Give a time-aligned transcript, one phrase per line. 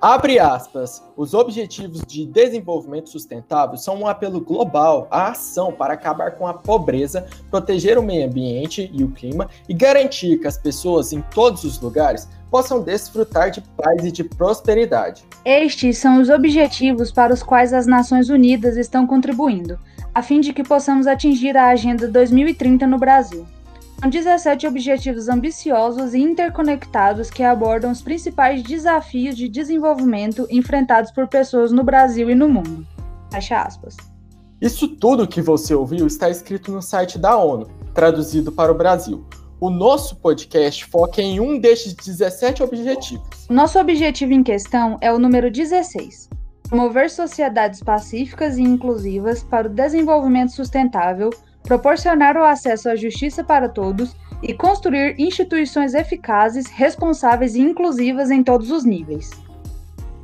[0.00, 1.02] Abre aspas.
[1.16, 6.54] Os Objetivos de Desenvolvimento Sustentável são um apelo global à ação para acabar com a
[6.54, 11.64] pobreza, proteger o meio ambiente e o clima e garantir que as pessoas em todos
[11.64, 15.24] os lugares possam desfrutar de paz e de prosperidade.
[15.44, 19.80] Estes são os objetivos para os quais as Nações Unidas estão contribuindo,
[20.14, 23.44] a fim de que possamos atingir a Agenda 2030 no Brasil.
[24.00, 31.26] São 17 objetivos ambiciosos e interconectados que abordam os principais desafios de desenvolvimento enfrentados por
[31.26, 32.86] pessoas no Brasil e no mundo.
[33.32, 33.96] Fecha aspas.
[34.60, 39.26] Isso tudo que você ouviu está escrito no site da ONU, traduzido para o Brasil.
[39.60, 43.48] O nosso podcast foca em um destes 17 objetivos.
[43.50, 46.30] Nosso objetivo em questão é o número 16:
[46.68, 51.30] promover sociedades pacíficas e inclusivas para o desenvolvimento sustentável
[51.68, 58.42] proporcionar o acesso à justiça para todos e construir instituições eficazes, responsáveis e inclusivas em
[58.42, 59.30] todos os níveis.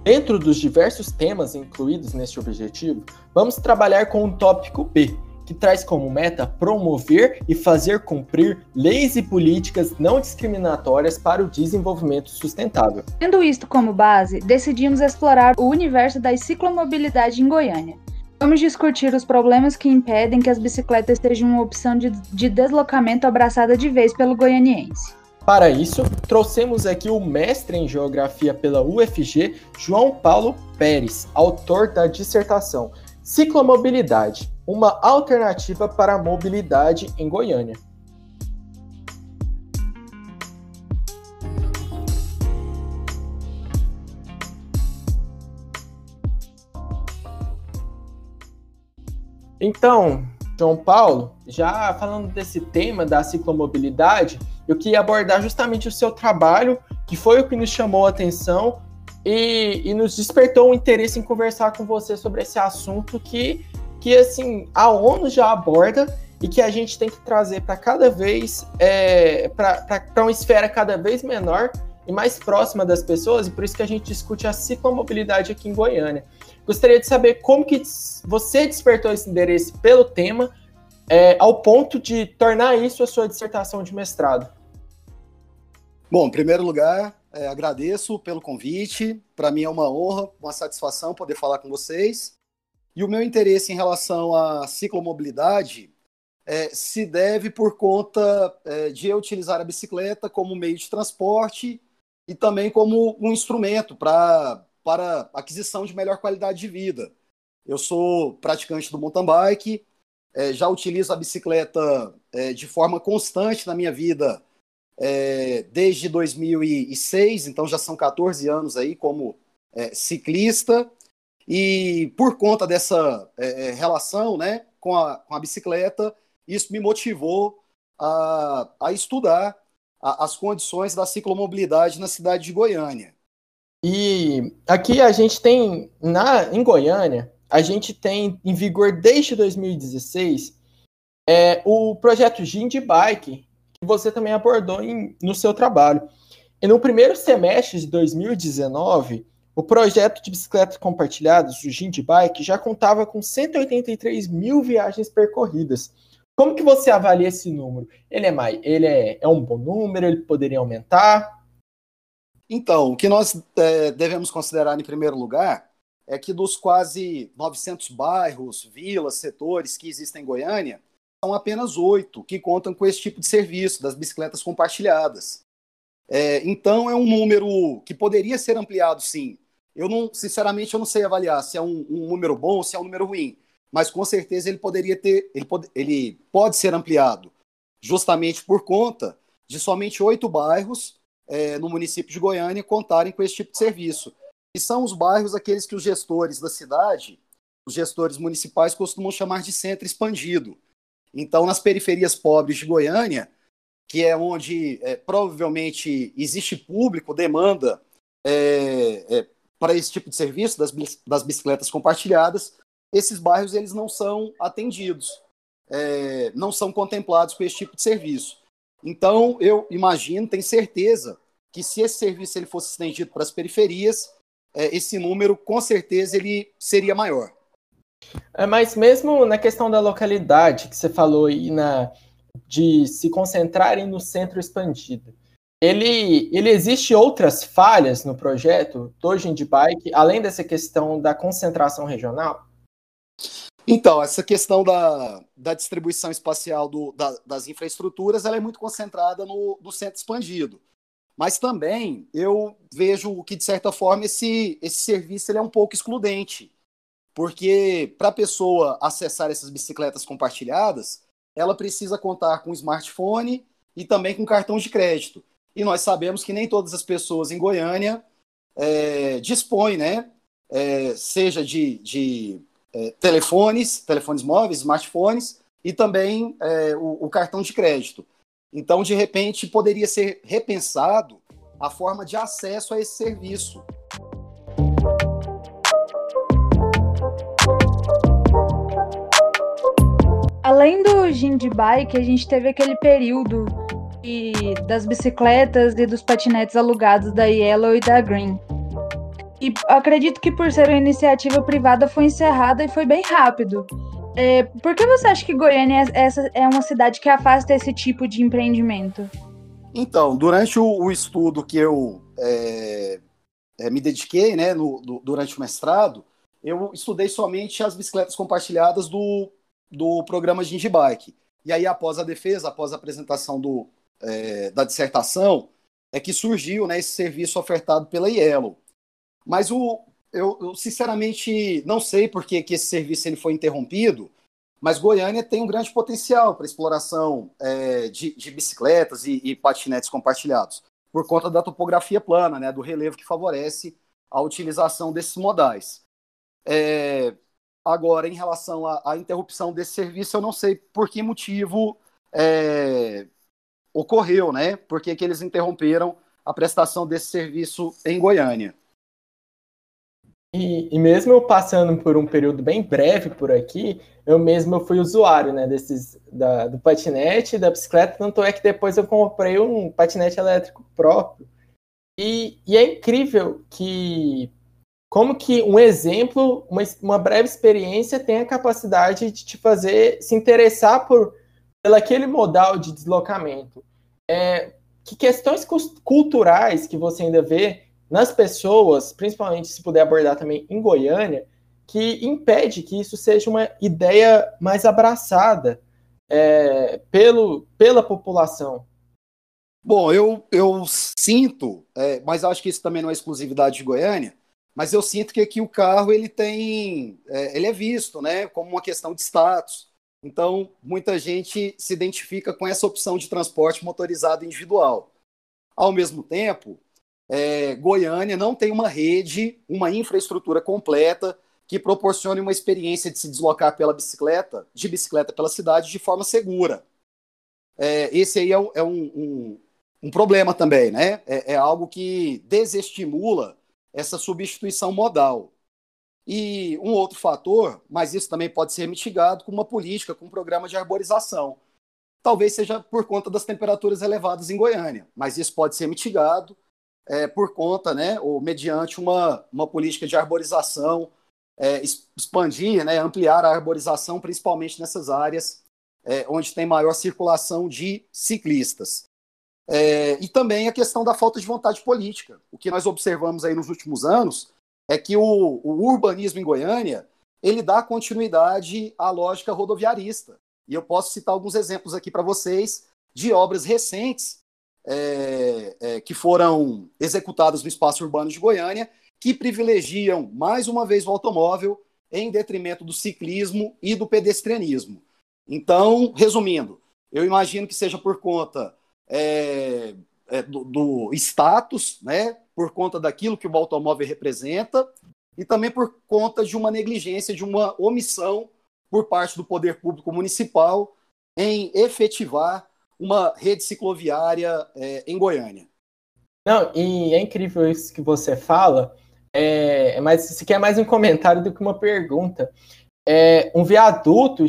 [0.03, 3.03] Dentro dos diversos temas incluídos neste objetivo,
[3.35, 5.15] vamos trabalhar com o tópico B,
[5.45, 11.51] que traz como meta promover e fazer cumprir leis e políticas não discriminatórias para o
[11.51, 13.05] desenvolvimento sustentável.
[13.19, 17.99] Tendo isto como base, decidimos explorar o universo da ciclomobilidade em Goiânia,
[18.45, 23.27] Vamos discutir os problemas que impedem que as bicicletas sejam uma opção de, de deslocamento
[23.27, 25.15] abraçada de vez pelo goianiense.
[25.47, 32.07] Para isso, trouxemos aqui o mestre em geografia pela UFG, João Paulo Pérez, autor da
[32.07, 32.93] dissertação
[33.23, 37.79] Ciclomobilidade, uma alternativa para a mobilidade em Goiânia.
[49.65, 50.27] Então,
[50.59, 54.39] João Paulo, já falando desse tema da ciclomobilidade,
[54.69, 58.83] eu queria abordar justamente o seu trabalho, que foi o que nos chamou a atenção
[59.25, 63.65] e, e nos despertou o interesse em conversar com você sobre esse assunto que,
[64.01, 68.11] que assim, a ONU já aborda e que a gente tem que trazer para cada
[68.11, 71.71] vez, é, para uma esfera cada vez menor
[72.07, 75.71] e mais próxima das pessoas, e por isso que a gente discute a ciclomobilidade aqui
[75.71, 76.23] em Goiânia.
[76.67, 77.83] Gostaria de saber como que
[78.25, 80.55] você despertou esse interesse pelo tema
[81.09, 84.51] é, ao ponto de tornar isso a sua dissertação de mestrado.
[86.11, 89.23] Bom, em primeiro lugar, é, agradeço pelo convite.
[89.37, 92.39] Para mim é uma honra, uma satisfação poder falar com vocês.
[92.97, 95.93] E o meu interesse em relação à ciclomobilidade
[96.47, 101.81] é, se deve por conta é, de eu utilizar a bicicleta como meio de transporte
[102.29, 107.13] e também como um instrumento para para aquisição de melhor qualidade de vida.
[107.67, 109.87] Eu sou praticante do mountain bike,
[110.35, 114.43] é, já utilizo a bicicleta é, de forma constante na minha vida
[114.99, 119.39] é, desde 2006, então já são 14 anos aí como
[119.73, 120.91] é, ciclista.
[121.47, 126.15] E por conta dessa é, é, relação né, com, a, com a bicicleta,
[126.47, 127.63] isso me motivou
[127.99, 129.57] a, a estudar
[130.01, 133.14] a, as condições da ciclomobilidade na cidade de Goiânia.
[133.87, 140.59] E aqui a gente tem, na, em Goiânia, a gente tem em vigor desde 2016
[141.29, 146.01] é, o projeto Gind Bike, que você também abordou em, no seu trabalho.
[146.63, 152.57] E no primeiro semestre de 2019, o projeto de bicicletas compartilhadas, o Gind Bike, já
[152.57, 155.93] contava com 183 mil viagens percorridas.
[156.35, 157.87] Como que você avalia esse número?
[158.11, 160.07] Ele é mais, ele é, é um bom número?
[160.07, 161.44] Ele poderia aumentar?
[162.49, 165.71] Então, o que nós é, devemos considerar em primeiro lugar
[166.07, 170.83] é que dos quase 900 bairros, vilas, setores que existem em Goiânia,
[171.25, 175.43] são apenas oito que contam com esse tipo de serviço, das bicicletas compartilhadas.
[176.07, 179.39] É, então, é um número que poderia ser ampliado, sim.
[179.75, 182.77] Eu não, sinceramente, eu não sei avaliar se é um, um número bom ou se
[182.77, 183.39] é um número ruim,
[183.73, 187.33] mas com certeza ele poderia ter, ele pode, ele pode ser ampliado,
[187.81, 189.19] justamente por conta
[189.49, 194.15] de somente oito bairros é, no município de Goiânia contarem com esse tipo de serviço.
[194.55, 197.19] E são os bairros aqueles que os gestores da cidade,
[197.67, 200.57] os gestores municipais costumam chamar de centro expandido.
[201.13, 203.31] Então, nas periferias pobres de Goiânia,
[203.89, 207.81] que é onde é, provavelmente existe público, demanda
[208.25, 209.29] é, é,
[209.59, 210.73] para esse tipo de serviço das,
[211.07, 212.57] das bicicletas compartilhadas,
[212.93, 215.21] esses bairros eles não são atendidos,
[215.69, 218.44] é, não são contemplados com esse tipo de serviço.
[218.85, 221.19] Então, eu imagino, tenho certeza,
[221.51, 224.13] que se esse serviço ele fosse estendido para as periferias,
[224.55, 227.33] é, esse número, com certeza, ele seria maior.
[228.35, 231.91] É, mas mesmo na questão da localidade que você falou aí, na,
[232.47, 235.15] de se concentrarem no centro expandido,
[235.63, 242.47] ele, ele existe outras falhas no projeto do Bike, além dessa questão da concentração regional?
[243.67, 249.25] Então, essa questão da, da distribuição espacial do, da, das infraestruturas ela é muito concentrada
[249.25, 250.61] no, no centro expandido.
[251.17, 255.75] Mas também eu vejo que, de certa forma, esse, esse serviço ele é um pouco
[255.75, 256.53] excludente.
[257.15, 261.03] Porque para a pessoa acessar essas bicicletas compartilhadas,
[261.35, 263.47] ela precisa contar com smartphone
[263.77, 265.25] e também com cartão de crédito.
[265.55, 268.05] E nós sabemos que nem todas as pessoas em Goiânia
[268.57, 270.11] é, dispõem, né?
[270.51, 272.41] É, seja de, de
[272.75, 278.05] é, telefones, telefones móveis, smartphones e também é, o, o cartão de crédito.
[278.53, 281.19] Então, de repente, poderia ser repensado
[281.59, 283.63] a forma de acesso a esse serviço.
[290.43, 293.47] Além do Gind Bike, a gente teve aquele período
[294.03, 294.33] de,
[294.67, 298.39] das bicicletas e dos patinetes alugados da Yellow e da Green.
[299.45, 303.67] E acredito que por ser uma iniciativa privada foi encerrada e foi bem rápido.
[304.17, 307.71] É, por que você acha que Goiânia é, essa é uma cidade que afasta esse
[307.75, 309.07] tipo de empreendimento?
[309.75, 313.01] Então, durante o, o estudo que eu é,
[313.61, 316.03] é, me dediquei, né, no, do, durante o mestrado,
[316.43, 319.31] eu estudei somente as bicicletas compartilhadas do,
[319.71, 321.15] do programa Gingibike.
[321.45, 323.69] E aí, após a defesa, após a apresentação do,
[324.01, 325.51] é, da dissertação,
[325.93, 328.59] é que surgiu né, esse serviço ofertado pela Yellow.
[329.25, 334.11] Mas o, eu, eu, sinceramente não sei por que, que esse serviço ele foi interrompido,
[334.61, 339.89] mas Goiânia tem um grande potencial para exploração é, de, de, bicicletas e, e, patinetes
[339.91, 340.63] compartilhados,
[340.93, 343.77] por conta da topografia plana, né, do relevo que favorece
[344.11, 345.85] a utilização desses modais.
[346.47, 347.15] É,
[347.65, 351.79] agora, em relação à, interrupção desse serviço, eu não sei por que motivo
[352.13, 353.07] é,
[353.73, 354.57] ocorreu, né?
[354.57, 358.55] Por que, que eles interromperam a prestação desse serviço em Goiânia.
[360.37, 364.81] E, e, mesmo eu passando por um período bem breve por aqui, eu mesmo fui
[364.81, 369.71] usuário né, desses, da, do patinete, da bicicleta, tanto é que depois eu comprei um
[369.71, 371.29] patinete elétrico próprio.
[371.97, 374.29] E, e é incrível que
[374.91, 380.17] como que um exemplo, uma, uma breve experiência tem a capacidade de te fazer se
[380.17, 381.15] interessar por
[381.63, 383.65] pelo aquele modal de deslocamento.
[384.11, 384.53] É,
[384.85, 385.47] que questões
[385.85, 391.27] culturais que você ainda vê nas pessoas, principalmente se puder abordar também em Goiânia,
[391.67, 395.61] que impede que isso seja uma ideia mais abraçada
[396.09, 398.67] é, pelo, pela população?
[399.63, 404.15] Bom, eu, eu sinto, é, mas acho que isso também não é exclusividade de Goiânia,
[404.55, 408.51] mas eu sinto que aqui o carro ele tem, é, ele é visto, né, como
[408.51, 409.73] uma questão de status.
[410.03, 414.93] Então, muita gente se identifica com essa opção de transporte motorizado individual.
[415.57, 416.61] Ao mesmo tempo,
[417.09, 423.09] é, Goiânia não tem uma rede, uma infraestrutura completa que proporcione uma experiência de se
[423.09, 426.67] deslocar pela bicicleta, de bicicleta pela cidade de forma segura.
[427.57, 429.41] É, esse aí é, um, é um, um,
[429.85, 431.03] um, problema também, né?
[431.07, 433.39] É, é, algo que desestimula
[433.73, 435.33] essa substituição modal.
[436.07, 440.11] E um outro fator, mas isso também pode ser mitigado com uma política, com um
[440.11, 441.39] programa de arborização.
[442.03, 446.37] Talvez seja por conta das temperaturas elevadas em Goiânia, mas isso pode ser mitigado
[446.87, 450.91] é, por conta, né, ou mediante uma, uma política de arborização,
[451.37, 451.63] é,
[451.97, 455.43] expandir, né, ampliar a arborização, principalmente nessas áreas
[455.85, 458.85] é, onde tem maior circulação de ciclistas.
[459.47, 462.21] É, e também a questão da falta de vontade política.
[462.33, 464.33] O que nós observamos aí nos últimos anos
[464.69, 466.89] é que o, o urbanismo em Goiânia
[467.23, 470.19] ele dá continuidade à lógica rodoviarista.
[470.49, 474.24] E eu posso citar alguns exemplos aqui para vocês de obras recentes
[474.67, 480.87] é, é, que foram executadas no espaço urbano de Goiânia, que privilegiam mais uma vez
[480.87, 481.61] o automóvel
[481.93, 484.83] em detrimento do ciclismo e do pedestrianismo.
[485.29, 488.55] Então, resumindo, eu imagino que seja por conta
[488.89, 489.75] é,
[490.09, 494.69] é do, do, status, né, por conta daquilo que o automóvel representa,
[495.17, 498.29] e também por conta de uma negligência, de uma omissão
[498.71, 500.77] por parte do poder público municipal
[501.17, 505.47] em efetivar uma rede cicloviária é, em Goiânia.
[506.27, 508.75] Não, e é incrível isso que você fala,
[509.13, 512.31] é, mas isso aqui é mais um comentário do que uma pergunta.
[512.87, 514.27] É, um viaduto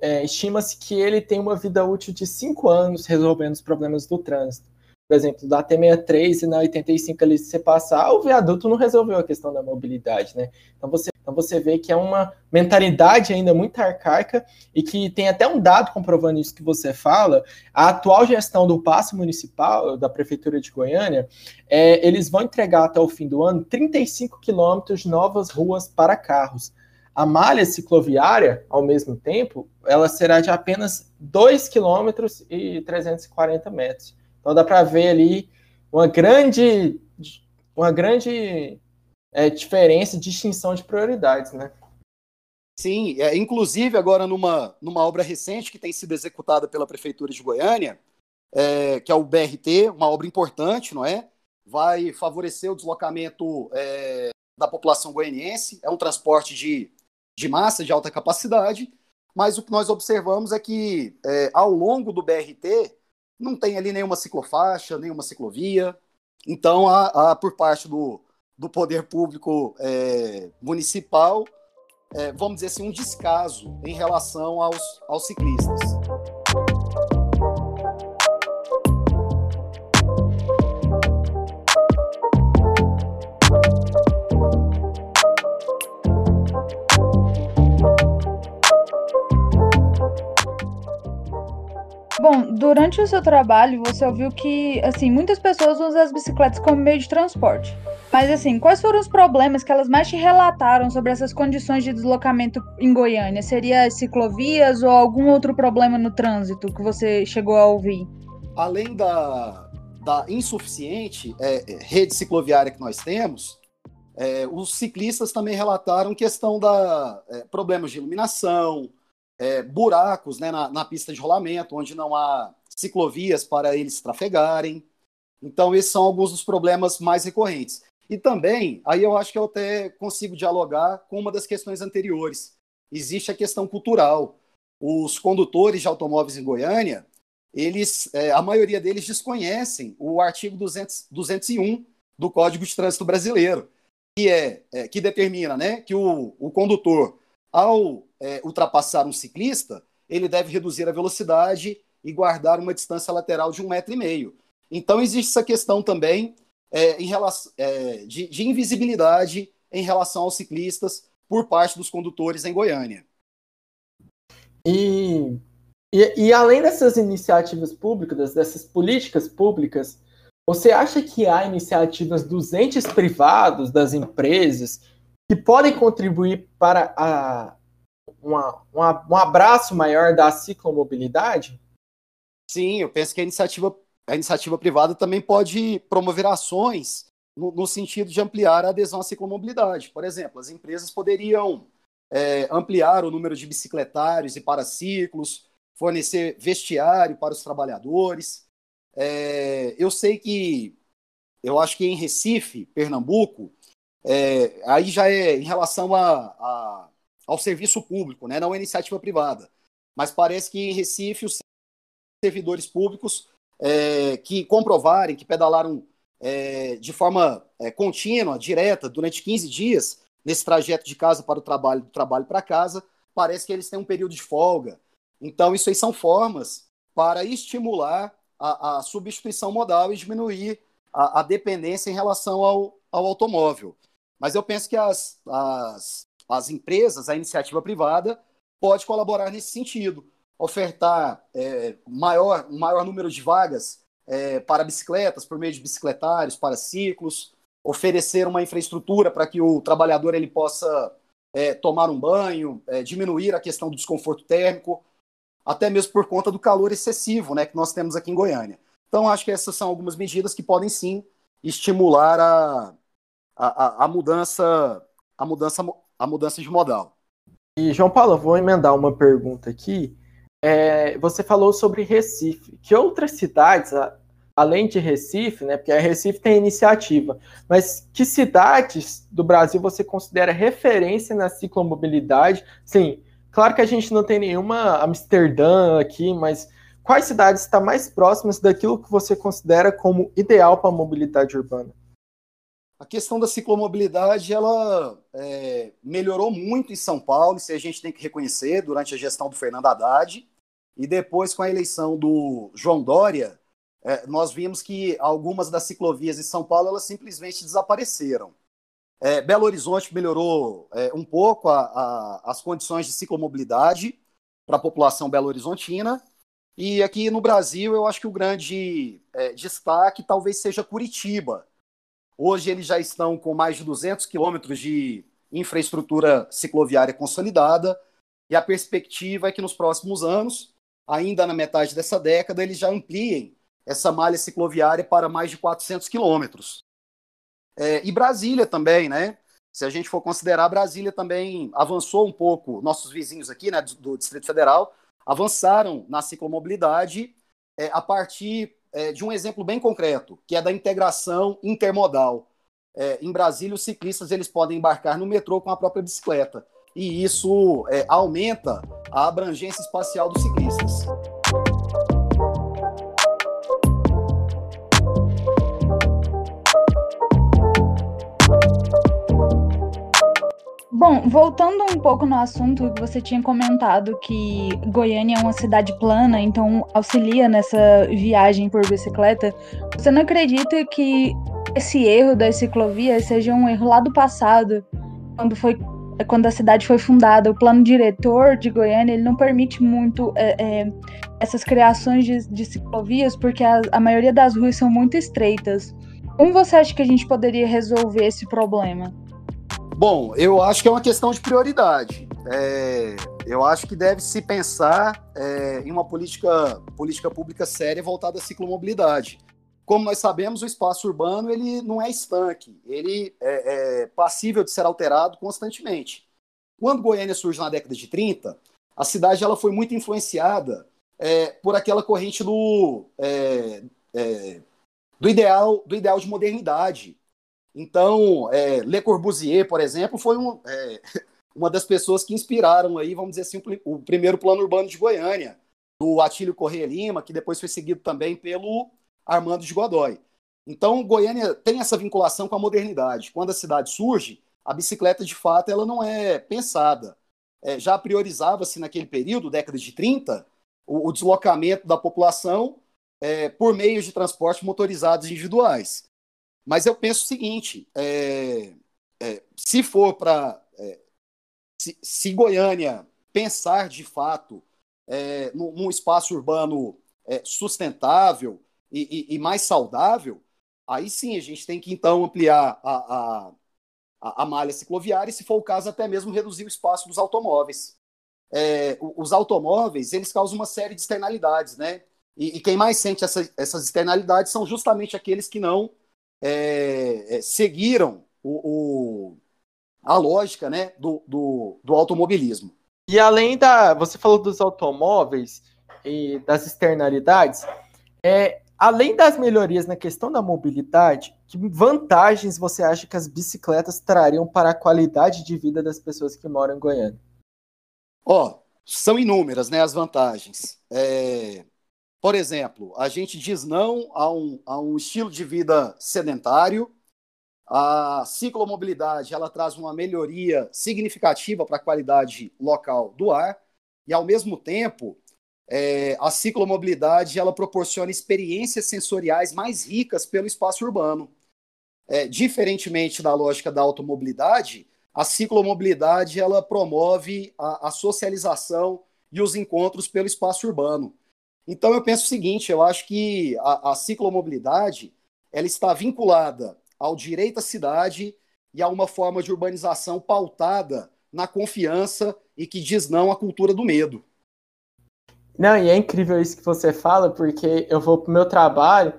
[0.00, 4.18] é, estima-se que ele tem uma vida útil de cinco anos resolvendo os problemas do
[4.18, 4.68] trânsito.
[5.08, 9.18] Por exemplo, da T63 e na 85 ali, se você passar, o viaduto não resolveu
[9.18, 10.50] a questão da mobilidade, né?
[10.76, 15.26] Então você Então você vê que é uma mentalidade ainda muito arcaica e que tem
[15.26, 17.42] até um dado comprovando isso que você fala.
[17.72, 21.26] A atual gestão do passe municipal da prefeitura de Goiânia,
[21.66, 26.14] é, eles vão entregar até o fim do ano 35 quilômetros de novas ruas para
[26.14, 26.74] carros.
[27.14, 32.10] A malha cicloviária, ao mesmo tempo, ela será de apenas 2 km
[32.50, 34.14] e 340 metros.
[34.40, 35.48] Então dá para ver ali
[35.90, 37.00] uma grande,
[37.74, 38.78] uma grande
[39.34, 41.70] é, diferença, distinção de prioridades, né?
[42.78, 47.42] Sim, é, inclusive agora numa, numa obra recente que tem sido executada pela Prefeitura de
[47.42, 48.00] Goiânia,
[48.52, 51.28] é, que é o BRT, uma obra importante, não é?
[51.66, 56.90] Vai favorecer o deslocamento é, da população goianiense, é um transporte de
[57.36, 58.92] de massa de alta capacidade,
[59.34, 62.94] mas o que nós observamos é que é, ao longo do BRT
[63.38, 65.98] não tem ali nenhuma ciclofaixa, nenhuma ciclovia.
[66.46, 68.20] Então, há, há por parte do,
[68.56, 71.44] do poder público é, municipal,
[72.14, 75.80] é, vamos dizer assim, um descaso em relação aos, aos ciclistas.
[92.20, 96.76] Bom, durante o seu trabalho, você ouviu que, assim, muitas pessoas usam as bicicletas como
[96.76, 97.76] meio de transporte.
[98.14, 101.92] Mas, assim, quais foram os problemas que elas mais te relataram sobre essas condições de
[101.92, 103.42] deslocamento em Goiânia?
[103.42, 108.06] Seria ciclovias ou algum outro problema no trânsito que você chegou a ouvir?
[108.54, 109.68] Além da,
[110.04, 113.58] da insuficiente é, rede cicloviária que nós temos,
[114.16, 118.90] é, os ciclistas também relataram questão da é, problemas de iluminação,
[119.36, 124.86] é, buracos né, na, na, pista de rolamento, onde não há ciclovias para eles trafegarem.
[125.42, 127.82] Então, esses são alguns dos problemas mais recorrentes.
[128.08, 132.56] E também, aí eu acho que eu até consigo dialogar com uma das questões anteriores.
[132.92, 134.38] Existe a questão cultural.
[134.80, 137.06] Os condutores de automóveis em Goiânia,
[137.52, 141.84] eles, é, a maioria deles desconhecem o artigo 200, 201
[142.18, 143.68] do Código de Trânsito Brasileiro,
[144.16, 147.18] que é, é que determina, né, que o, o condutor,
[147.50, 153.50] ao é, ultrapassar um ciclista, ele deve reduzir a velocidade e guardar uma distância lateral
[153.50, 154.36] de um metro e meio.
[154.70, 156.34] Então existe essa questão também
[156.70, 162.44] é, em relação, é, de, de invisibilidade em relação aos ciclistas por parte dos condutores
[162.44, 163.04] em Goiânia.
[164.66, 165.38] E,
[165.92, 170.00] e, e, além dessas iniciativas públicas, dessas políticas públicas,
[170.48, 174.80] você acha que há iniciativas dos entes privados, das empresas,
[175.30, 177.56] que podem contribuir para a,
[178.22, 181.60] uma, uma, um abraço maior da ciclomobilidade?
[182.50, 183.74] Sim, eu penso que a iniciativa,
[184.06, 187.06] a iniciativa privada também pode promover ações
[187.36, 189.90] no, no sentido de ampliar a adesão à ciclomobilidade.
[189.90, 191.66] Por exemplo, as empresas poderiam
[192.10, 198.46] é, ampliar o número de bicicletários e paraciclos, fornecer vestiário para os trabalhadores.
[198.96, 200.78] É, eu sei que,
[201.42, 203.52] eu acho que em Recife, Pernambuco,
[204.04, 206.88] é, aí já é em relação a, a
[207.26, 209.50] ao serviço público, né, não à iniciativa privada.
[209.96, 211.38] Mas parece que em Recife os
[212.22, 213.28] servidores públicos
[213.60, 215.86] é, que comprovarem que pedalaram
[216.20, 221.42] é, de forma é, contínua, direta, durante 15 dias, nesse trajeto de casa para o
[221.42, 222.82] trabalho, do trabalho para casa,
[223.14, 224.80] parece que eles têm um período de folga.
[225.20, 230.60] Então, isso aí são formas para estimular a, a substituição modal e diminuir
[230.92, 233.76] a, a, dependência em relação ao, ao automóvel.
[234.18, 238.20] Mas eu penso que as, as as empresas, a iniciativa privada,
[238.60, 240.06] pode colaborar nesse sentido,
[240.38, 246.56] ofertar é, maior, maior número de vagas é, para bicicletas, por meio de bicicletários, para
[246.56, 250.94] ciclos, oferecer uma infraestrutura para que o trabalhador ele possa
[251.32, 254.84] é, tomar um banho, é, diminuir a questão do desconforto térmico,
[255.44, 258.58] até mesmo por conta do calor excessivo né, que nós temos aqui em Goiânia.
[258.88, 261.04] Então, acho que essas são algumas medidas que podem sim
[261.42, 262.74] estimular a,
[263.36, 264.86] a, a mudança
[265.16, 265.62] a mudança
[265.98, 266.96] a mudança de modal.
[267.58, 269.96] E, João Paulo, vou emendar uma pergunta aqui.
[270.46, 272.58] É, você falou sobre Recife.
[272.60, 273.72] Que outras cidades,
[274.36, 279.82] além de Recife, né, porque a Recife tem iniciativa, mas que cidades do Brasil você
[279.82, 282.44] considera referência na ciclomobilidade?
[282.62, 286.46] Sim, claro que a gente não tem nenhuma Amsterdã aqui, mas
[286.82, 291.70] quais cidades estão mais próximas daquilo que você considera como ideal para a mobilidade urbana?
[292.78, 297.90] A questão da ciclomobilidade ela é, melhorou muito em São Paulo, isso a gente tem
[297.90, 300.28] que reconhecer durante a gestão do Fernando Haddad.
[300.76, 303.38] E depois, com a eleição do João Dória,
[303.82, 308.34] é, nós vimos que algumas das ciclovias em São Paulo elas simplesmente desapareceram.
[309.00, 313.98] É, Belo Horizonte melhorou é, um pouco a, a, as condições de ciclomobilidade
[314.46, 316.02] para a população belo-horizontina.
[316.56, 321.46] E aqui no Brasil, eu acho que o grande é, destaque talvez seja Curitiba.
[322.16, 327.78] Hoje eles já estão com mais de 200 quilômetros de infraestrutura cicloviária consolidada,
[328.30, 330.53] e a perspectiva é que nos próximos anos,
[330.86, 333.36] ainda na metade dessa década, eles já ampliem
[333.66, 336.64] essa malha cicloviária para mais de 400 quilômetros.
[337.56, 339.18] É, e Brasília também, né?
[339.52, 343.96] Se a gente for considerar, Brasília também avançou um pouco, nossos vizinhos aqui, né, do,
[343.96, 344.74] Distrito Federal,
[345.06, 347.14] avançaram na ciclomobilidade
[347.56, 352.28] é, a partir é, de um exemplo bem concreto, que é da integração intermodal.
[352.76, 357.04] É, em Brasília, os ciclistas eles podem embarcar no metrô com a própria bicicleta, e
[357.04, 360.86] isso é, aumenta a abrangência espacial dos ciclistas.
[370.72, 375.72] Bom, voltando um pouco no assunto que você tinha comentado que Goiânia é uma cidade
[375.78, 379.34] plana, então auxilia nessa viagem por bicicleta.
[379.78, 381.14] Você não acredita que
[381.54, 384.62] esse erro das ciclovias seja um erro lá do passado,
[385.16, 385.58] quando foi
[386.06, 390.34] quando a cidade foi fundada, o plano diretor de Goiânia ele não permite muito é,
[390.42, 390.72] é,
[391.20, 395.74] essas criações de, de ciclovias, porque a, a maioria das ruas são muito estreitas.
[396.16, 398.92] Como você acha que a gente poderia resolver esse problema?
[399.76, 402.08] Bom, eu acho que é uma questão de prioridade.
[402.26, 402.96] É,
[403.26, 408.20] eu acho que deve se pensar é, em uma política, política pública séria voltada à
[408.20, 409.18] ciclomobilidade.
[409.64, 414.50] Como nós sabemos, o espaço urbano ele não é estanque, ele é, é passível de
[414.50, 416.06] ser alterado constantemente.
[416.60, 418.38] Quando Goiânia surge na década de 30,
[418.76, 420.68] a cidade ela foi muito influenciada
[420.98, 423.62] é, por aquela corrente do, é,
[423.94, 424.40] é,
[425.00, 426.96] do, ideal, do ideal de modernidade,
[427.54, 430.82] então, é, Le Corbusier, por exemplo, foi um, é,
[431.34, 435.38] uma das pessoas que inspiraram aí, vamos dizer assim, o, primeiro plano urbano de Goiânia,
[435.80, 438.70] do Atílio Correia Lima, que depois foi seguido também pelo
[439.06, 440.00] Armando de Godoy.
[440.46, 443.12] Então, Goiânia tem essa vinculação com a modernidade.
[443.12, 446.96] Quando a cidade surge, a bicicleta, de fato, ela não é pensada.
[447.42, 450.26] É, já priorizava-se naquele período, década de 30,
[450.66, 452.58] o, o deslocamento da população
[453.00, 455.84] é, por meios de transporte motorizados individuais.
[456.44, 458.52] Mas eu penso o seguinte: é,
[459.00, 460.42] é, se for para.
[460.58, 460.80] É,
[461.60, 464.42] se, se, Goiânia pensar de fato
[464.86, 466.78] é, num, num, espaço urbano
[467.22, 468.40] sustentável
[468.74, 470.20] e, e, e, mais saudável,
[470.66, 473.32] aí sim a gente tem que então ampliar a,
[474.00, 476.98] a, a, malha cicloviária e, se for o caso, até mesmo reduzir o espaço dos
[476.98, 477.78] automóveis.
[478.32, 481.82] É, os automóveis eles causam uma série de externalidades, né?
[482.16, 485.70] E, e quem mais sente essa, essas externalidades são justamente aqueles que não
[486.20, 489.16] é, é, seguiram o, o,
[489.84, 492.52] a lógica né, do, do, do automobilismo.
[492.88, 493.72] E além da.
[493.74, 495.42] Você falou dos automóveis
[495.84, 497.46] e das externalidades,
[498.02, 503.80] é, além das melhorias na questão da mobilidade, que vantagens você acha que as bicicletas
[503.80, 507.00] trariam para a qualidade de vida das pessoas que moram em Goiânia?
[508.04, 510.58] Ó, oh, são inúmeras né, as vantagens.
[510.70, 511.44] É,
[512.00, 516.70] por exemplo, a gente diz não a um, a um estilo de vida sedentário.
[517.46, 523.38] A ciclomobilidade ela traz uma melhoria significativa para a qualidade local do ar
[523.86, 524.98] e, ao mesmo tempo,
[525.48, 531.10] é, a ciclomobilidade ela proporciona experiências sensoriais mais ricas pelo espaço urbano.
[531.86, 539.34] É, diferentemente da lógica da automobilidade, a ciclomobilidade ela promove a, a socialização e os
[539.34, 540.94] encontros pelo espaço urbano.
[541.46, 544.94] Então eu penso o seguinte, eu acho que a, a ciclomobilidade
[545.30, 548.16] ela está vinculada ao direito à cidade
[548.52, 553.52] e a uma forma de urbanização pautada na confiança e que diz não à cultura
[553.52, 554.04] do medo.
[555.38, 558.92] Não, e é incrível isso que você fala, porque eu vou pro meu trabalho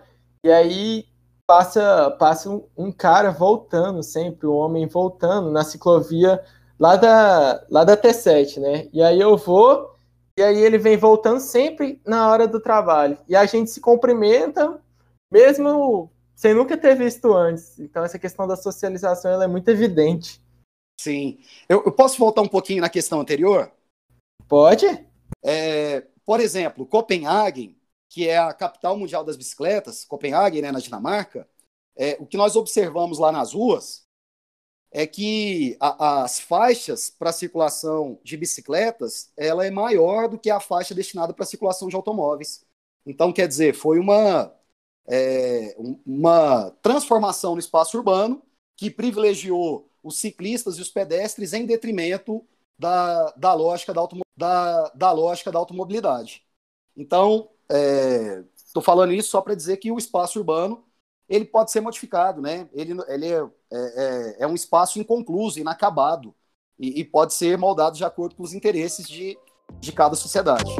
[0.43, 1.05] e aí
[1.47, 6.43] passa, passa um, um cara voltando sempre, um homem voltando na ciclovia
[6.79, 8.89] lá da, lá da T7, né?
[8.91, 9.95] E aí eu vou
[10.37, 13.17] e aí ele vem voltando sempre na hora do trabalho.
[13.27, 14.81] E a gente se cumprimenta,
[15.31, 17.79] mesmo sem nunca ter visto antes.
[17.79, 20.41] Então essa questão da socialização ela é muito evidente.
[20.99, 21.39] Sim.
[21.69, 23.71] Eu, eu posso voltar um pouquinho na questão anterior?
[24.47, 24.85] Pode.
[25.43, 27.77] É, por exemplo, Copenhague,
[28.09, 31.47] que é a capital mundial das bicicletas, Copenhague, né, na Dinamarca,
[31.95, 34.05] é, o que nós observamos lá nas ruas
[34.91, 40.59] é que a, as faixas para circulação de bicicletas ela é maior do que a
[40.59, 42.65] faixa destinada para circulação de automóveis.
[43.05, 44.53] Então, quer dizer, foi uma,
[45.07, 48.41] é, uma transformação no espaço urbano
[48.77, 52.45] que privilegiou os ciclistas e os pedestres em detrimento
[52.77, 54.01] da, da, lógica, da,
[54.35, 56.43] da, da lógica da automobilidade.
[56.95, 57.49] Então,
[58.55, 60.83] estou é, falando isso só para dizer que o espaço urbano
[61.27, 62.69] ele pode ser modificado, né?
[62.71, 66.35] Ele, ele é, é, é um espaço inconcluso, inacabado,
[66.77, 69.37] e, e, pode ser moldado de acordo com os interesses de,
[69.79, 70.75] de cada sociedade.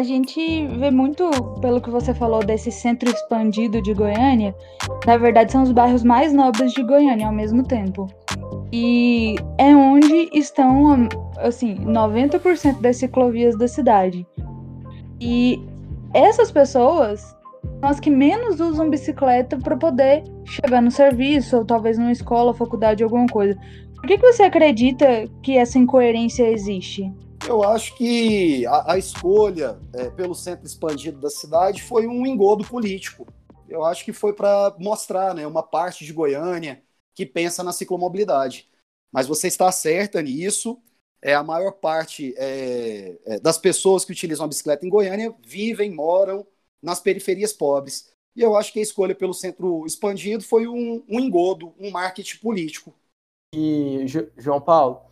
[0.00, 4.54] A gente vê muito, pelo que você falou, desse centro expandido de Goiânia.
[5.06, 8.08] Na verdade, são os bairros mais nobres de Goiânia ao mesmo tempo.
[8.72, 11.06] E é onde estão,
[11.38, 14.26] assim, 90% das ciclovias da cidade.
[15.20, 15.62] E
[16.14, 17.20] essas pessoas
[17.80, 22.54] são as que menos usam bicicleta para poder chegar no serviço, ou talvez numa escola,
[22.54, 23.54] faculdade, alguma coisa.
[23.96, 27.12] Por que, que você acredita que essa incoerência existe?
[27.50, 32.64] Eu acho que a, a escolha é, pelo centro expandido da cidade foi um engodo
[32.64, 33.26] político.
[33.68, 36.80] Eu acho que foi para mostrar né, uma parte de Goiânia
[37.12, 38.70] que pensa na ciclomobilidade.
[39.10, 40.80] Mas você está certa nisso.
[41.20, 45.90] É, a maior parte é, é, das pessoas que utilizam a bicicleta em Goiânia vivem,
[45.90, 46.46] moram
[46.80, 48.12] nas periferias pobres.
[48.36, 52.38] E eu acho que a escolha pelo centro expandido foi um, um engodo, um marketing
[52.38, 52.94] político.
[53.52, 54.04] E,
[54.38, 55.09] João Paulo,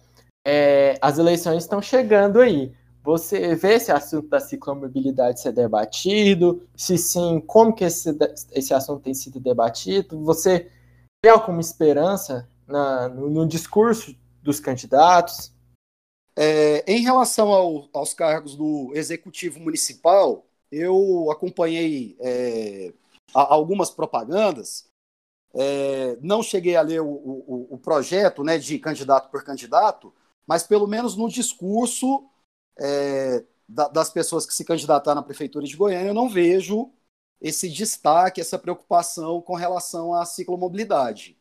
[0.50, 2.72] é, as eleições estão chegando aí.
[3.04, 6.66] Você vê esse assunto da ciclomobilidade ser debatido?
[6.74, 8.16] Se sim, como que esse,
[8.52, 10.18] esse assunto tem sido debatido?
[10.24, 10.70] Você
[11.20, 15.52] tem alguma esperança na, no, no, discurso dos candidatos?
[16.34, 22.94] É, em relação ao, aos cargos do executivo municipal, eu acompanhei é,
[23.34, 24.88] algumas propagandas.
[25.54, 30.11] É, não cheguei a ler o, o, o projeto né, de candidato por candidato,
[30.48, 32.26] mas pelo menos no discurso
[32.78, 36.90] é, da, das pessoas que se candidataram à Prefeitura de Goiânia, eu não vejo
[37.38, 41.38] esse destaque, essa preocupação com relação à ciclomobilidade.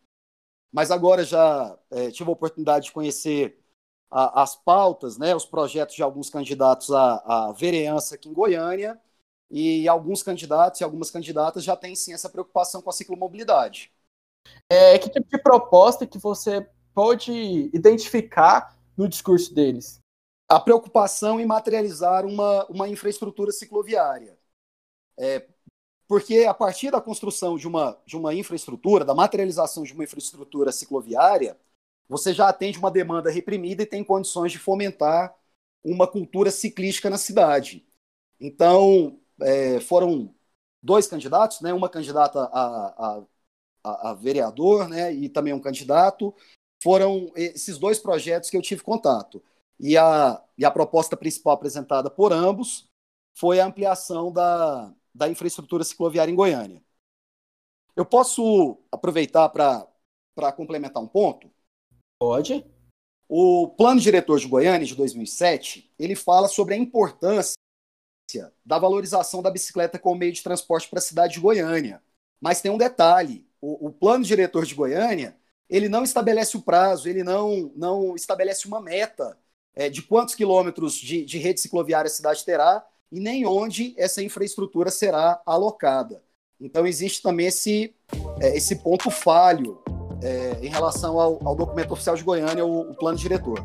[0.73, 3.57] Mas agora já é, tive a oportunidade de conhecer
[4.11, 8.99] a, as pautas, né, os projetos de alguns candidatos à, à vereança aqui em Goiânia,
[9.49, 13.89] e alguns candidatos e algumas candidatas já têm sim essa preocupação com a ciclomobilidade.
[14.69, 17.31] É, que tipo de proposta que você pode
[17.73, 20.01] identificar no discurso deles?
[20.49, 24.37] A preocupação em materializar uma, uma infraestrutura cicloviária.
[25.19, 25.47] É,
[26.07, 30.71] porque a partir da construção de uma, de uma infraestrutura, da materialização de uma infraestrutura
[30.71, 31.59] cicloviária,
[32.07, 35.35] você já atende uma demanda reprimida e tem condições de fomentar
[35.83, 37.85] uma cultura ciclística na cidade.
[38.39, 40.33] Então, é, foram
[40.81, 43.23] dois candidatos, né, uma candidata a,
[43.83, 46.33] a, a, vereador né, e também um candidato,
[46.81, 49.43] foram esses dois projetos que eu tive contato.
[49.79, 52.89] E a, e a proposta principal apresentada por ambos
[53.35, 56.83] foi a ampliação da, da infraestrutura cicloviária em Goiânia.
[57.95, 61.51] Eu posso aproveitar para complementar um ponto?
[62.19, 62.65] Pode.
[63.29, 67.57] O Plano Diretor de Goiânia, de 2007, ele fala sobre a importância
[68.65, 72.01] da valorização da bicicleta como meio de transporte para a cidade de Goiânia.
[72.41, 75.36] Mas tem um detalhe: o, o Plano Diretor de Goiânia
[75.69, 79.37] ele não estabelece o prazo, ele não, não estabelece uma meta
[79.75, 84.21] é, de quantos quilômetros de, de rede cicloviária a cidade terá e nem onde essa
[84.21, 86.23] infraestrutura será alocada.
[86.59, 87.93] Então, existe também esse,
[88.41, 89.81] é, esse ponto falho
[90.21, 93.63] é, em relação ao, ao, documento oficial de Goiânia, o, o plano diretor.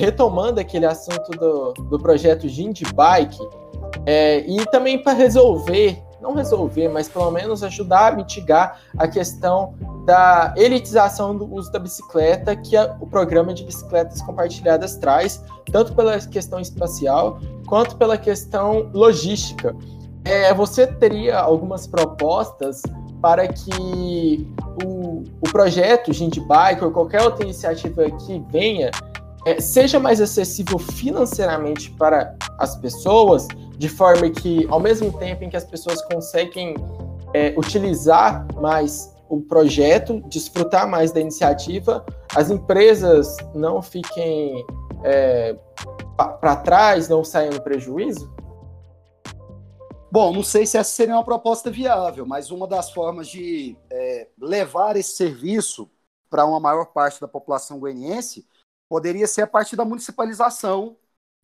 [0.00, 3.38] Retomando aquele assunto do, do projeto Gind Bike,
[4.06, 9.74] é, e também para resolver, não resolver, mas pelo menos ajudar a mitigar a questão
[10.06, 15.94] da elitização do uso da bicicleta que a, o programa de bicicletas compartilhadas traz, tanto
[15.94, 19.76] pela questão espacial quanto pela questão logística.
[20.24, 22.82] É, você teria algumas propostas
[23.20, 24.50] para que
[24.82, 28.90] o, o projeto Gind Bike ou qualquer outra iniciativa que venha
[29.44, 33.48] é, seja mais acessível financeiramente para as pessoas,
[33.78, 36.74] de forma que, ao mesmo tempo em que as pessoas conseguem
[37.32, 44.66] é, utilizar mais o projeto, desfrutar mais da iniciativa, as empresas não fiquem
[45.04, 45.56] é,
[46.16, 48.30] para trás, não saiam no prejuízo?
[50.12, 54.26] Bom, não sei se essa seria uma proposta viável, mas uma das formas de é,
[54.38, 55.88] levar esse serviço
[56.28, 58.44] para uma maior parte da população goianiense
[58.90, 60.98] poderia ser a partir da municipalização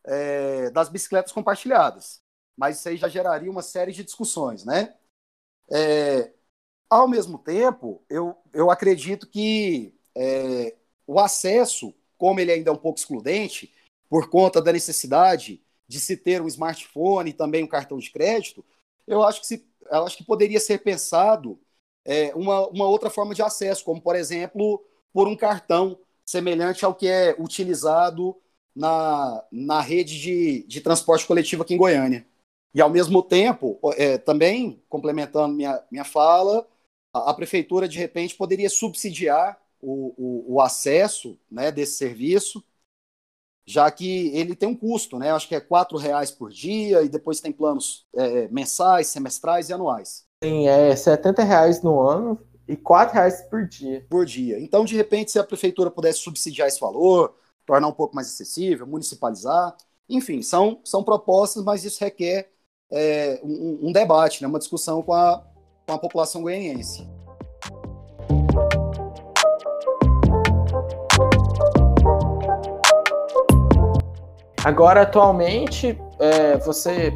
[0.05, 2.21] é, das bicicletas compartilhadas.
[2.57, 4.95] mas isso aí já geraria uma série de discussões, né?
[5.71, 6.33] É,
[6.89, 10.75] ao mesmo tempo, eu, eu acredito que é,
[11.07, 13.73] o acesso, como ele ainda é um pouco excludente,
[14.09, 18.65] por conta da necessidade de se ter um smartphone e também um cartão de crédito,
[19.07, 21.59] eu acho que, se, eu acho que poderia ser pensado
[22.05, 24.83] é, uma, uma outra forma de acesso, como, por exemplo,
[25.13, 28.35] por um cartão semelhante ao que é utilizado
[28.75, 32.27] na, na rede de, de transporte coletivo aqui em Goiânia.
[32.75, 36.67] E, ao mesmo tempo, é, também, complementando minha, minha fala,
[37.13, 42.61] a, a, prefeitura, de repente, poderia subsidiar o, o, o, acesso né, desse serviço,
[43.65, 45.31] já que ele tem um custo, né?
[45.31, 49.73] Acho que é R$ reais por dia, e depois tem planos é, mensais, semestrais e
[49.73, 50.25] anuais.
[50.43, 52.81] Sim, é R$ reais no ano e R$
[53.13, 54.05] reais por dia.
[54.09, 54.59] Por dia.
[54.59, 58.85] Então, de repente, se a prefeitura pudesse subsidiar esse valor, tornar um pouco mais acessível,
[58.85, 59.75] municipalizar,
[60.09, 62.49] enfim, são, são propostas, mas isso requer
[62.91, 65.43] é, um, um, debate, né, uma discussão com a,
[65.85, 67.07] com a população goianiense.
[74.63, 77.13] Agora, atualmente, é, você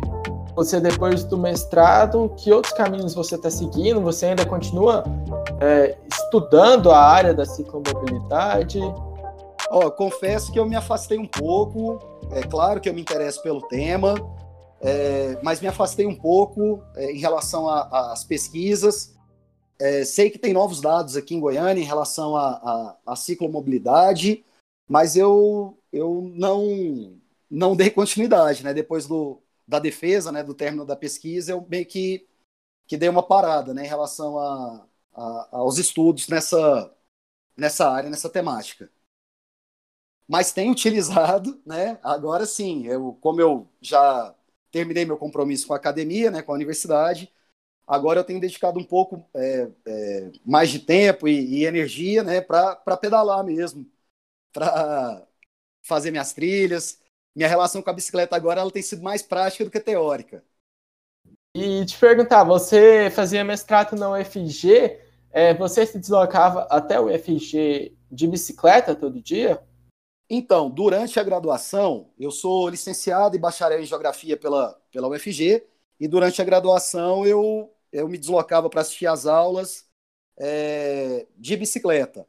[0.55, 4.01] você depois do mestrado, que outros caminhos você está seguindo?
[4.01, 5.03] Você ainda continua
[5.61, 8.79] é, estudando a área da ciclomobilidade?
[9.69, 11.99] Oh, confesso que eu me afastei um pouco.
[12.31, 14.15] É claro que eu me interesso pelo tema,
[14.81, 19.15] é, mas me afastei um pouco é, em relação às pesquisas.
[19.79, 24.43] É, sei que tem novos dados aqui em Goiânia em relação à ciclomobilidade,
[24.87, 27.17] mas eu, eu não,
[27.49, 28.63] não dei continuidade.
[28.63, 28.73] Né?
[28.73, 32.27] Depois do, da defesa, né, do término da pesquisa, eu meio que,
[32.87, 36.93] que dei uma parada né, em relação a, a, aos estudos nessa,
[37.57, 38.91] nessa área, nessa temática.
[40.27, 41.99] Mas tenho utilizado, né?
[42.03, 44.33] Agora sim, eu, como eu já
[44.71, 47.29] terminei meu compromisso com a academia, né, com a universidade,
[47.87, 52.41] agora eu tenho dedicado um pouco é, é, mais de tempo e, e energia né,
[52.41, 53.89] para pedalar mesmo,
[54.53, 55.25] para
[55.83, 56.99] fazer minhas trilhas,
[57.35, 60.43] minha relação com a bicicleta agora ela tem sido mais prática do que teórica.
[61.53, 64.97] E te perguntar, você fazia mestrado na UFG,
[65.31, 69.61] é, você se deslocava até o UFG de bicicleta todo dia?
[70.29, 75.67] Então, durante a graduação, eu sou licenciado e bacharel em Geografia pela, pela UFG,
[75.99, 79.85] e durante a graduação eu, eu me deslocava para assistir às aulas
[80.37, 82.25] é, de bicicleta.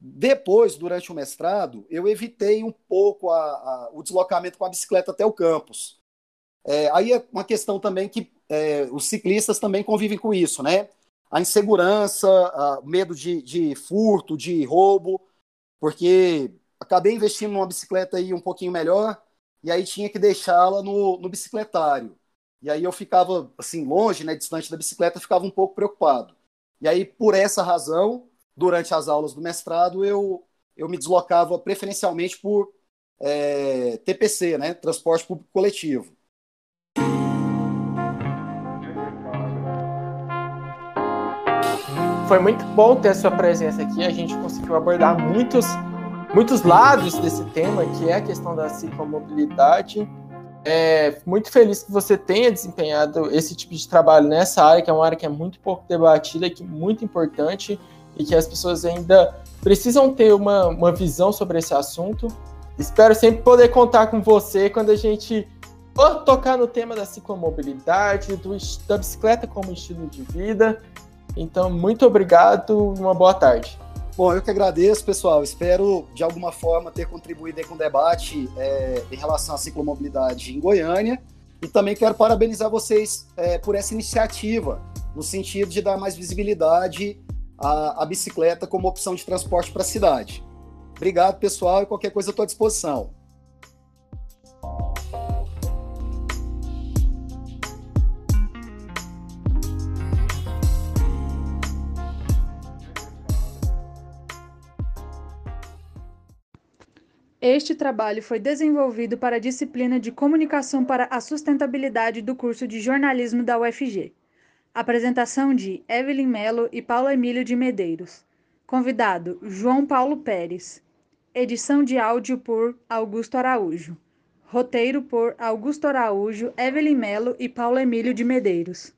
[0.00, 5.10] Depois, durante o mestrado, eu evitei um pouco a, a, o deslocamento com a bicicleta
[5.10, 6.00] até o campus.
[6.66, 10.88] É, aí é uma questão também que é, os ciclistas também convivem com isso, né?
[11.30, 12.28] A insegurança,
[12.80, 15.20] o medo de, de furto, de roubo,
[15.80, 19.20] porque acabei investindo numa bicicleta aí um pouquinho melhor
[19.62, 22.16] e aí tinha que deixá-la no, no bicicletário.
[22.62, 26.34] E aí eu ficava assim longe, né, distante da bicicleta, ficava um pouco preocupado.
[26.80, 32.38] E aí por essa razão durante as aulas do mestrado, eu, eu me deslocava preferencialmente
[32.38, 32.72] por
[33.20, 34.74] é, TPC, né?
[34.74, 36.14] Transporte Público Coletivo.
[42.26, 44.02] Foi muito bom ter a sua presença aqui.
[44.02, 45.66] A gente conseguiu abordar muitos,
[46.34, 50.08] muitos lados desse tema, que é a questão da ciclomobilidade.
[50.64, 54.92] É, muito feliz que você tenha desempenhado esse tipo de trabalho nessa área, que é
[54.92, 57.78] uma área que é muito pouco debatida que é muito importante
[58.16, 62.28] e que as pessoas ainda precisam ter uma, uma visão sobre esse assunto.
[62.78, 65.46] Espero sempre poder contar com você quando a gente
[65.94, 68.56] for tocar no tema da ciclomobilidade, do,
[68.88, 70.80] da bicicleta como estilo de vida.
[71.36, 73.78] Então, muito obrigado e uma boa tarde.
[74.16, 75.42] Bom, eu que agradeço, pessoal.
[75.42, 80.60] Espero, de alguma forma, ter contribuído com o debate é, em relação à ciclomobilidade em
[80.60, 81.20] Goiânia.
[81.60, 84.80] E também quero parabenizar vocês é, por essa iniciativa,
[85.16, 87.18] no sentido de dar mais visibilidade
[87.58, 90.44] a, a bicicleta como opção de transporte para a cidade.
[90.96, 93.10] Obrigado, pessoal, e qualquer coisa eu estou à disposição.
[107.46, 112.80] Este trabalho foi desenvolvido para a disciplina de Comunicação para a Sustentabilidade do curso de
[112.80, 114.14] Jornalismo da UFG.
[114.72, 118.24] Apresentação de Evelyn Melo e Paulo Emílio de Medeiros.
[118.66, 120.82] Convidado João Paulo Pérez.
[121.34, 123.94] Edição de áudio por Augusto Araújo.
[124.44, 128.94] Roteiro por Augusto Araújo, Evelyn Melo e Paulo Emílio de Medeiros.